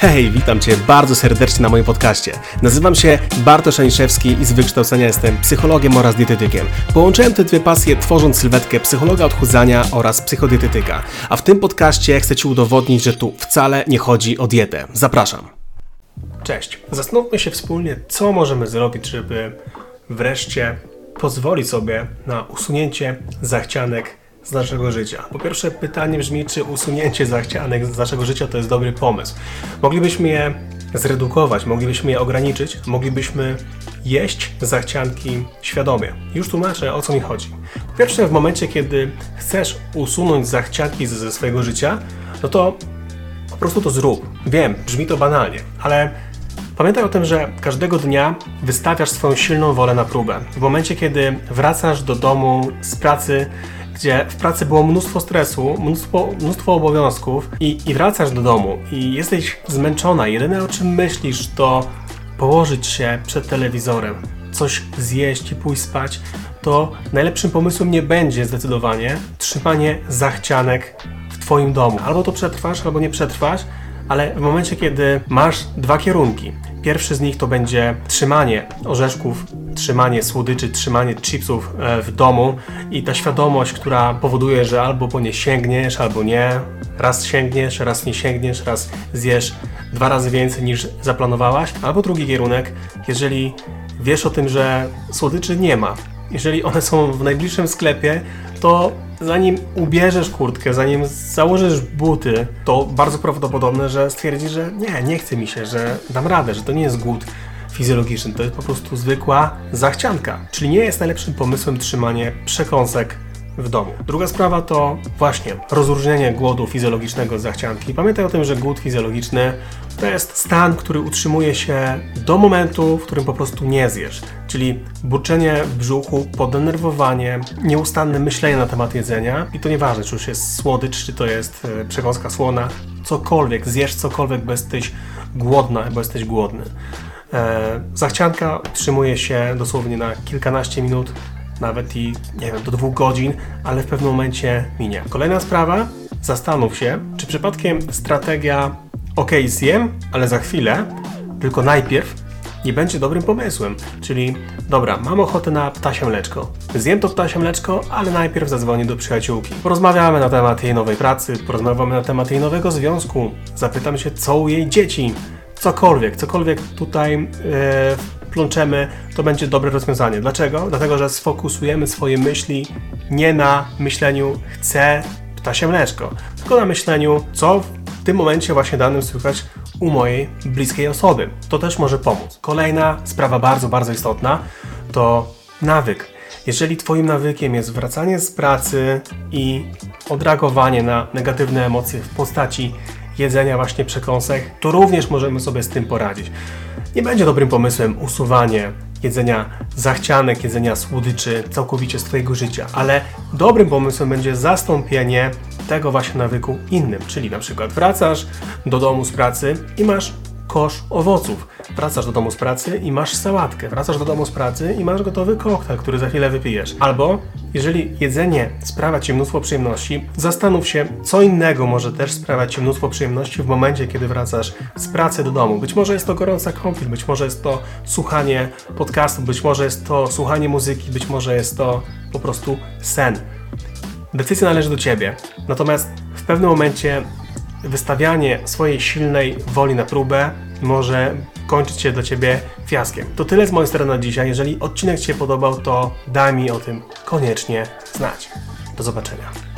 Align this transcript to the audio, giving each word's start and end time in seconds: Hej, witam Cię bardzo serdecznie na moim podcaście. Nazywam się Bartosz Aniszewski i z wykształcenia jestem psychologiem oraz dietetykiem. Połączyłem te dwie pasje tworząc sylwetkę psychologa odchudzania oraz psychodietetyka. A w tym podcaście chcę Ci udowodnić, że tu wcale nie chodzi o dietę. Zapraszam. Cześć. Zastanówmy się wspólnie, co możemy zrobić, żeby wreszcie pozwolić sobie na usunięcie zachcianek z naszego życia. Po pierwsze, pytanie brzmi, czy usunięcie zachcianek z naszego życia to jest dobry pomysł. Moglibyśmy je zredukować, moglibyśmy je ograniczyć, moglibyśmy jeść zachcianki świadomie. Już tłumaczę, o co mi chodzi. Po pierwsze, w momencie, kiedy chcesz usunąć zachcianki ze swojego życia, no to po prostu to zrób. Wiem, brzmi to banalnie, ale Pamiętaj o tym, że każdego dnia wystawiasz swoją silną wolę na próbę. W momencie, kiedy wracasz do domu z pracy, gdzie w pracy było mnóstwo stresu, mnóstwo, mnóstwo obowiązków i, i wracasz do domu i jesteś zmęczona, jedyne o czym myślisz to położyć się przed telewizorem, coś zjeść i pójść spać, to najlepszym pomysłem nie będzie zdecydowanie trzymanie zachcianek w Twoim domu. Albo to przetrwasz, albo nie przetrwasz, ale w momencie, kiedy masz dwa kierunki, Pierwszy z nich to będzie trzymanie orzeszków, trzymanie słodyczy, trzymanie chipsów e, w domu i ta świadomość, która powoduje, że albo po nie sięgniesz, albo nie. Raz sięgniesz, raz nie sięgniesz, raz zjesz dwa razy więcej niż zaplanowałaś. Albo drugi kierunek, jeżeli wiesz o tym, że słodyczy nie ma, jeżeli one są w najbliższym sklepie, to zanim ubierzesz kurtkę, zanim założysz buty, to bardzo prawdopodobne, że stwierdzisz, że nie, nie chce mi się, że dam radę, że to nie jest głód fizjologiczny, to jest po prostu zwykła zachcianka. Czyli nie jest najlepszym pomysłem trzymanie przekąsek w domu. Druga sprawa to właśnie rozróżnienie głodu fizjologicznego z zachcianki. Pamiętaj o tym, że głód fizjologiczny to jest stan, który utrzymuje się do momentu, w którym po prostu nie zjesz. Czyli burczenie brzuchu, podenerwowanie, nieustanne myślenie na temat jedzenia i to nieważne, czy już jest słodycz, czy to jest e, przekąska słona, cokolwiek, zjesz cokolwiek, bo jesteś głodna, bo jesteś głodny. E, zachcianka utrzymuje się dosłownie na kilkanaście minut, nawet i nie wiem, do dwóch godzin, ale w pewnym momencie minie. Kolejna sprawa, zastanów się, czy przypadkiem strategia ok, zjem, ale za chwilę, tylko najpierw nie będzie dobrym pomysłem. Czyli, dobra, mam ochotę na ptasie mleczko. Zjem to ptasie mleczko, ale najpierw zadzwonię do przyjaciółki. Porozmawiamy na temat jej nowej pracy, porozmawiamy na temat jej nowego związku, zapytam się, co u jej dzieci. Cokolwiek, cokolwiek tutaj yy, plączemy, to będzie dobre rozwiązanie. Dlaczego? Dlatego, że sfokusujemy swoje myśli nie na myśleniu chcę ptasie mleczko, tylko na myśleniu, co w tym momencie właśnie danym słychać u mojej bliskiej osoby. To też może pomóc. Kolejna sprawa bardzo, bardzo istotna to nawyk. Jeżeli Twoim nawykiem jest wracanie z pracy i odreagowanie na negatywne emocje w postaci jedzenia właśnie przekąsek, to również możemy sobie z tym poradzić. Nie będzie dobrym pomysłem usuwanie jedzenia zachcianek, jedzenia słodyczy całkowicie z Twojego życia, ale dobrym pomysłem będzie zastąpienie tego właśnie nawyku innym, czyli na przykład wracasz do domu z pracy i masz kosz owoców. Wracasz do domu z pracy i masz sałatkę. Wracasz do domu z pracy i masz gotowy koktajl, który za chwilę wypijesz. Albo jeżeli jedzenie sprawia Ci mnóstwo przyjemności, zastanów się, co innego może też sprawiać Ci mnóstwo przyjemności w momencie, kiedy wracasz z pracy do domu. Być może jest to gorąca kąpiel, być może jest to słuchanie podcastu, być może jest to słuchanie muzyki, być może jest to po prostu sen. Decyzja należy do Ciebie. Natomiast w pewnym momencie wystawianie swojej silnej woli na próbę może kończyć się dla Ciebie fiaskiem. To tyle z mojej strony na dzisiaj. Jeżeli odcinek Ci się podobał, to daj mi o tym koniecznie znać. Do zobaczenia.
Hej, 0.00 0.30
witam 0.30 0.60
Cię 0.60 0.76
bardzo 0.86 1.14
serdecznie 1.14 1.62
na 1.62 1.68
moim 1.68 1.84
podcaście. 1.84 2.32
Nazywam 2.62 2.94
się 2.94 3.18
Bartosz 3.44 3.80
Aniszewski 3.80 4.28
i 4.40 4.44
z 4.44 4.52
wykształcenia 4.52 5.06
jestem 5.06 5.38
psychologiem 5.38 5.96
oraz 5.96 6.16
dietetykiem. 6.16 6.66
Połączyłem 6.94 7.34
te 7.34 7.44
dwie 7.44 7.60
pasje 7.60 7.96
tworząc 7.96 8.38
sylwetkę 8.38 8.80
psychologa 8.80 9.24
odchudzania 9.24 9.84
oraz 9.92 10.22
psychodietetyka. 10.22 11.02
A 11.28 11.36
w 11.36 11.42
tym 11.42 11.60
podcaście 11.60 12.20
chcę 12.20 12.36
Ci 12.36 12.48
udowodnić, 12.48 13.02
że 13.02 13.12
tu 13.12 13.32
wcale 13.38 13.84
nie 13.88 13.98
chodzi 13.98 14.38
o 14.38 14.46
dietę. 14.46 14.86
Zapraszam. 14.92 15.48
Cześć. 16.42 16.78
Zastanówmy 16.90 17.38
się 17.38 17.50
wspólnie, 17.50 17.96
co 18.08 18.32
możemy 18.32 18.66
zrobić, 18.66 19.06
żeby 19.06 19.52
wreszcie 20.10 20.76
pozwolić 21.20 21.68
sobie 21.68 22.06
na 22.26 22.42
usunięcie 22.42 23.16
zachcianek 23.42 24.19
z 24.42 24.52
naszego 24.52 24.92
życia. 24.92 25.24
Po 25.32 25.38
pierwsze, 25.38 25.70
pytanie 25.70 26.18
brzmi, 26.18 26.44
czy 26.44 26.64
usunięcie 26.64 27.26
zachcianek 27.26 27.86
z 27.86 27.98
naszego 27.98 28.24
życia 28.24 28.46
to 28.46 28.56
jest 28.56 28.68
dobry 28.68 28.92
pomysł. 28.92 29.34
Moglibyśmy 29.82 30.28
je 30.28 30.54
zredukować, 30.94 31.66
moglibyśmy 31.66 32.10
je 32.10 32.20
ograniczyć, 32.20 32.78
moglibyśmy 32.86 33.56
jeść 34.04 34.52
zachcianki 34.60 35.44
świadomie. 35.62 36.12
Już 36.34 36.48
tłumaczę, 36.48 36.94
o 36.94 37.02
co 37.02 37.12
mi 37.12 37.20
chodzi. 37.20 37.48
Po 37.86 37.98
pierwsze, 37.98 38.26
w 38.26 38.32
momencie, 38.32 38.68
kiedy 38.68 39.10
chcesz 39.36 39.76
usunąć 39.94 40.48
zachcianki 40.48 41.06
ze 41.06 41.32
swojego 41.32 41.62
życia, 41.62 41.98
no 42.42 42.48
to 42.48 42.78
po 43.50 43.56
prostu 43.56 43.80
to 43.80 43.90
zrób. 43.90 44.26
Wiem, 44.46 44.74
brzmi 44.86 45.06
to 45.06 45.16
banalnie, 45.16 45.58
ale 45.82 46.10
Pamiętaj 46.80 47.04
o 47.04 47.08
tym, 47.08 47.24
że 47.24 47.52
każdego 47.60 47.98
dnia 47.98 48.34
wystawiasz 48.62 49.10
swoją 49.10 49.36
silną 49.36 49.72
wolę 49.72 49.94
na 49.94 50.04
próbę. 50.04 50.40
W 50.52 50.60
momencie, 50.60 50.96
kiedy 50.96 51.38
wracasz 51.50 52.02
do 52.02 52.14
domu 52.14 52.68
z 52.80 52.96
pracy, 52.96 53.50
gdzie 54.00 54.26
w 54.28 54.36
pracy 54.36 54.66
było 54.66 54.82
mnóstwo 54.82 55.20
stresu, 55.20 55.74
mnóstwo, 55.80 56.28
mnóstwo 56.40 56.74
obowiązków 56.74 57.50
i, 57.60 57.78
i 57.86 57.94
wracasz 57.94 58.30
do 58.30 58.42
domu 58.42 58.78
i 58.92 59.12
jesteś 59.12 59.56
zmęczona, 59.66 60.26
jedyne 60.26 60.64
o 60.64 60.68
czym 60.68 60.86
myślisz 60.86 61.48
to 61.48 61.88
położyć 62.38 62.86
się 62.86 63.18
przed 63.26 63.48
telewizorem, 63.48 64.14
coś 64.52 64.82
zjeść 64.98 65.52
i 65.52 65.54
pójść 65.54 65.82
spać, 65.82 66.20
to 66.62 66.92
najlepszym 67.12 67.50
pomysłem 67.50 67.90
nie 67.90 68.02
będzie 68.02 68.44
zdecydowanie 68.44 69.16
trzymanie 69.38 69.98
zachcianek 70.08 70.96
w 71.30 71.38
Twoim 71.38 71.72
domu. 71.72 71.98
Albo 72.04 72.22
to 72.22 72.32
przetrwasz, 72.32 72.86
albo 72.86 73.00
nie 73.00 73.10
przetrwasz, 73.10 73.60
ale 74.08 74.34
w 74.34 74.40
momencie, 74.40 74.76
kiedy 74.76 75.20
masz 75.28 75.64
dwa 75.76 75.98
kierunki, 75.98 76.52
Pierwszy 76.82 77.14
z 77.14 77.20
nich 77.20 77.36
to 77.36 77.46
będzie 77.46 77.94
trzymanie 78.08 78.66
orzeszków, 78.84 79.44
trzymanie 79.74 80.22
słodyczy, 80.22 80.68
trzymanie 80.68 81.14
chipsów 81.14 81.74
e, 81.78 82.02
w 82.02 82.12
domu 82.12 82.56
i 82.90 83.02
ta 83.02 83.14
świadomość, 83.14 83.72
która 83.72 84.14
powoduje, 84.14 84.64
że 84.64 84.82
albo 84.82 85.08
po 85.08 85.20
nie 85.20 85.32
sięgniesz, 85.32 86.00
albo 86.00 86.22
nie. 86.22 86.60
Raz 86.98 87.24
sięgniesz, 87.24 87.80
raz 87.80 88.06
nie 88.06 88.14
sięgniesz, 88.14 88.64
raz 88.66 88.90
zjesz 89.12 89.54
dwa 89.92 90.08
razy 90.08 90.30
więcej 90.30 90.62
niż 90.62 90.88
zaplanowałaś. 91.02 91.72
Albo 91.82 92.02
drugi 92.02 92.26
kierunek, 92.26 92.72
jeżeli 93.08 93.54
wiesz 94.00 94.26
o 94.26 94.30
tym, 94.30 94.48
że 94.48 94.88
słodyczy 95.12 95.56
nie 95.56 95.76
ma, 95.76 95.94
jeżeli 96.30 96.62
one 96.62 96.82
są 96.82 97.12
w 97.12 97.22
najbliższym 97.22 97.68
sklepie, 97.68 98.20
to 98.60 98.92
zanim 99.20 99.58
ubierzesz 99.74 100.30
kurtkę, 100.30 100.74
zanim 100.74 101.06
założysz 101.06 101.80
buty, 101.80 102.46
to 102.64 102.84
bardzo 102.84 103.18
prawdopodobne, 103.18 103.88
że 103.88 104.10
stwierdzisz, 104.10 104.50
że 104.50 104.72
nie, 104.72 105.02
nie 105.02 105.18
chce 105.18 105.36
mi 105.36 105.46
się, 105.46 105.66
że 105.66 105.96
dam 106.10 106.26
radę, 106.26 106.54
że 106.54 106.62
to 106.62 106.72
nie 106.72 106.82
jest 106.82 106.98
głód 106.98 107.24
fizjologiczny, 107.72 108.32
to 108.32 108.42
jest 108.42 108.54
po 108.54 108.62
prostu 108.62 108.96
zwykła 108.96 109.56
zachcianka. 109.72 110.38
Czyli 110.50 110.70
nie 110.70 110.78
jest 110.78 111.00
najlepszym 111.00 111.34
pomysłem 111.34 111.78
trzymanie 111.78 112.32
przekąsek 112.44 113.16
w 113.58 113.68
domu. 113.68 113.92
Druga 114.06 114.26
sprawa 114.26 114.62
to 114.62 114.98
właśnie 115.18 115.56
rozróżnienie 115.70 116.32
głodu 116.32 116.66
fizjologicznego 116.66 117.38
z 117.38 117.42
zachcianki. 117.42 117.94
Pamiętaj 117.94 118.24
o 118.24 118.28
tym, 118.28 118.44
że 118.44 118.56
głód 118.56 118.78
fizjologiczny 118.78 119.52
to 120.00 120.06
jest 120.06 120.36
stan, 120.36 120.76
który 120.76 121.00
utrzymuje 121.00 121.54
się 121.54 122.00
do 122.16 122.38
momentu, 122.38 122.98
w 122.98 123.02
którym 123.02 123.24
po 123.24 123.32
prostu 123.32 123.64
nie 123.64 123.90
zjesz. 123.90 124.22
Czyli 124.46 124.78
burczenie 125.04 125.56
brzuchu, 125.78 126.26
podenerwowanie, 126.36 127.40
nieustanne 127.62 128.18
myślenie 128.18 128.56
na 128.56 128.66
temat 128.66 128.94
jedzenia 128.94 129.46
i 129.52 129.60
to 129.60 129.68
nieważne, 129.68 130.04
czy 130.04 130.14
już 130.14 130.28
jest 130.28 130.56
słodycz, 130.56 131.04
czy 131.04 131.12
to 131.12 131.26
jest 131.26 131.66
e, 131.80 131.84
przekąska 131.84 132.30
słona, 132.30 132.68
cokolwiek, 133.04 133.68
zjesz 133.68 133.94
cokolwiek, 133.94 134.44
bo 134.44 134.52
jesteś 134.52 134.92
głodna, 135.34 135.84
bo 135.90 136.00
jesteś 136.00 136.24
głodny. 136.24 136.62
E, 137.32 137.80
zachcianka 137.94 138.58
utrzymuje 138.58 139.18
się 139.18 139.54
dosłownie 139.58 139.96
na 139.96 140.12
kilkanaście 140.24 140.82
minut, 140.82 141.12
nawet 141.60 141.96
i 141.96 142.12
nie 142.40 142.52
wiem, 142.52 142.62
do 142.62 142.70
dwóch 142.70 142.94
godzin, 142.94 143.32
ale 143.64 143.82
w 143.82 143.86
pewnym 143.86 144.10
momencie 144.10 144.64
minie. 144.80 145.02
Kolejna 145.08 145.40
sprawa, 145.40 145.86
zastanów 146.22 146.76
się, 146.78 146.98
czy 147.16 147.26
przypadkiem 147.26 147.92
strategia 147.92 148.76
ok, 149.16 149.30
zjem, 149.46 149.92
ale 150.12 150.28
za 150.28 150.38
chwilę, 150.38 150.84
tylko 151.40 151.62
najpierw 151.62 152.14
nie 152.64 152.72
będzie 152.72 152.98
dobrym 152.98 153.22
pomysłem. 153.22 153.76
Czyli, 154.00 154.36
dobra, 154.68 154.96
mam 154.96 155.20
ochotę 155.20 155.50
na 155.50 155.70
ptasie 155.70 156.06
mleczko. 156.06 156.52
Zjem 156.74 157.00
to 157.00 157.08
ptasie 157.08 157.38
mleczko, 157.38 157.80
ale 157.90 158.10
najpierw 158.10 158.48
zadzwonię 158.48 158.84
do 158.84 158.96
przyjaciółki. 158.96 159.54
Porozmawiamy 159.62 160.20
na 160.20 160.30
temat 160.30 160.64
jej 160.64 160.74
nowej 160.74 160.96
pracy, 160.96 161.36
porozmawiamy 161.46 161.94
na 161.94 162.02
temat 162.02 162.30
jej 162.30 162.40
nowego 162.40 162.70
związku, 162.70 163.30
zapytam 163.56 163.98
się, 163.98 164.10
co 164.10 164.38
u 164.38 164.48
jej 164.48 164.68
dzieci. 164.68 165.14
Cokolwiek, 165.54 166.16
cokolwiek 166.16 166.62
tutaj 166.62 167.12
yy, 167.12 168.19
plączemy, 168.30 168.88
to 169.16 169.22
będzie 169.22 169.46
dobre 169.46 169.70
rozwiązanie. 169.70 170.20
Dlaczego? 170.20 170.66
Dlatego, 170.68 170.98
że 170.98 171.08
sfokusujemy 171.08 171.86
swoje 171.86 172.18
myśli 172.18 172.66
nie 173.10 173.34
na 173.34 173.68
myśleniu 173.78 174.40
chcę 174.60 175.02
ptasie 175.36 175.68
mleczko, 175.68 176.14
tylko 176.36 176.56
na 176.56 176.66
myśleniu, 176.66 177.24
co 177.32 177.60
w 177.60 178.04
tym 178.04 178.16
momencie 178.16 178.54
właśnie 178.54 178.78
danym 178.78 179.02
słychać 179.02 179.44
u 179.80 179.90
mojej 179.90 180.28
bliskiej 180.44 180.88
osoby. 180.88 181.30
To 181.48 181.58
też 181.58 181.78
może 181.78 181.98
pomóc. 181.98 182.38
Kolejna 182.40 182.98
sprawa 183.04 183.38
bardzo, 183.38 183.68
bardzo 183.68 183.92
istotna 183.92 184.38
to 184.92 185.34
nawyk. 185.62 186.06
Jeżeli 186.46 186.76
Twoim 186.76 187.06
nawykiem 187.06 187.54
jest 187.54 187.72
wracanie 187.72 188.18
z 188.18 188.32
pracy 188.32 189.00
i 189.32 189.64
odreagowanie 190.10 190.82
na 190.82 191.06
negatywne 191.14 191.66
emocje 191.66 192.00
w 192.00 192.08
postaci 192.08 192.74
jedzenia 193.20 193.56
właśnie 193.56 193.84
przekąsek, 193.84 194.50
to 194.60 194.70
również 194.70 195.10
możemy 195.10 195.40
sobie 195.40 195.62
z 195.62 195.68
tym 195.68 195.84
poradzić. 195.84 196.30
Nie 196.96 197.02
będzie 197.02 197.24
dobrym 197.24 197.48
pomysłem 197.48 198.02
usuwanie 198.02 198.72
jedzenia 199.02 199.50
zachcianek, 199.76 200.44
jedzenia 200.44 200.76
słodyczy 200.76 201.44
całkowicie 201.50 201.98
z 201.98 202.04
Twojego 202.04 202.34
życia, 202.34 202.66
ale 202.72 203.00
dobrym 203.32 203.68
pomysłem 203.68 204.08
będzie 204.08 204.36
zastąpienie 204.36 205.30
tego 205.68 205.90
właśnie 205.90 206.18
nawyku 206.18 206.58
innym, 206.70 207.00
czyli 207.06 207.30
na 207.30 207.38
przykład 207.38 207.72
wracasz 207.72 208.26
do 208.66 208.78
domu 208.78 209.04
z 209.04 209.12
pracy 209.12 209.56
i 209.78 209.84
masz 209.84 210.12
kosz 210.52 210.84
owoców. 210.90 211.48
Wracasz 211.76 212.06
do 212.06 212.12
domu 212.12 212.30
z 212.30 212.36
pracy 212.36 212.80
i 212.82 212.92
masz 212.92 213.14
sałatkę. 213.14 213.68
Wracasz 213.68 213.98
do 213.98 214.04
domu 214.04 214.26
z 214.26 214.30
pracy 214.30 214.76
i 214.78 214.84
masz 214.84 215.02
gotowy 215.02 215.36
koktajl, 215.36 215.78
który 215.78 215.98
za 215.98 216.08
chwilę 216.08 216.30
wypijesz. 216.30 216.76
Albo 216.80 217.18
jeżeli 217.54 217.96
jedzenie 218.00 218.50
sprawia 218.64 219.00
Ci 219.00 219.14
mnóstwo 219.14 219.40
przyjemności, 219.40 220.04
zastanów 220.16 220.68
się, 220.68 220.86
co 221.02 221.22
innego 221.22 221.66
może 221.66 221.92
też 221.92 222.12
sprawiać 222.12 222.54
Ci 222.54 222.60
mnóstwo 222.60 222.88
przyjemności 222.88 223.42
w 223.42 223.46
momencie, 223.46 223.86
kiedy 223.86 224.08
wracasz 224.08 224.54
z 224.76 224.88
pracy 224.88 225.24
do 225.24 225.30
domu. 225.30 225.58
Być 225.58 225.74
może 225.74 225.92
jest 225.92 226.06
to 226.06 226.14
gorąca 226.14 226.52
kąpiel, 226.52 226.88
być 226.88 227.08
może 227.08 227.24
jest 227.24 227.42
to 227.42 227.62
słuchanie 227.84 228.48
podcastu, 228.76 229.22
być 229.22 229.44
może 229.44 229.64
jest 229.64 229.86
to 229.86 230.06
słuchanie 230.06 230.48
muzyki, 230.48 230.90
być 230.90 231.08
może 231.08 231.34
jest 231.34 231.56
to 231.56 231.82
po 232.12 232.20
prostu 232.20 232.56
sen. 232.80 233.18
Decyzja 234.14 234.48
należy 234.48 234.70
do 234.70 234.76
Ciebie. 234.76 235.16
Natomiast 235.48 235.88
w 236.14 236.22
pewnym 236.22 236.50
momencie 236.50 237.02
wystawianie 237.64 238.38
swojej 238.44 238.80
silnej 238.80 239.36
woli 239.46 239.74
na 239.74 239.84
próbę 239.84 240.30
może 240.62 241.14
kończyć 241.46 241.80
się 241.80 241.92
dla 241.92 242.02
Ciebie 242.02 242.40
fiaskiem. 242.66 243.06
To 243.16 243.24
tyle 243.24 243.46
z 243.46 243.52
mojej 243.52 243.68
strony 243.68 243.92
na 243.92 243.98
dzisiaj. 243.98 244.28
Jeżeli 244.28 244.60
odcinek 244.60 245.00
Ci 245.00 245.06
się 245.06 245.14
podobał, 245.14 245.60
to 245.60 245.94
daj 246.06 246.34
mi 246.34 246.50
o 246.50 246.60
tym 246.60 246.82
koniecznie 247.04 247.66
znać. 247.94 248.28
Do 248.76 248.82
zobaczenia. 248.82 249.49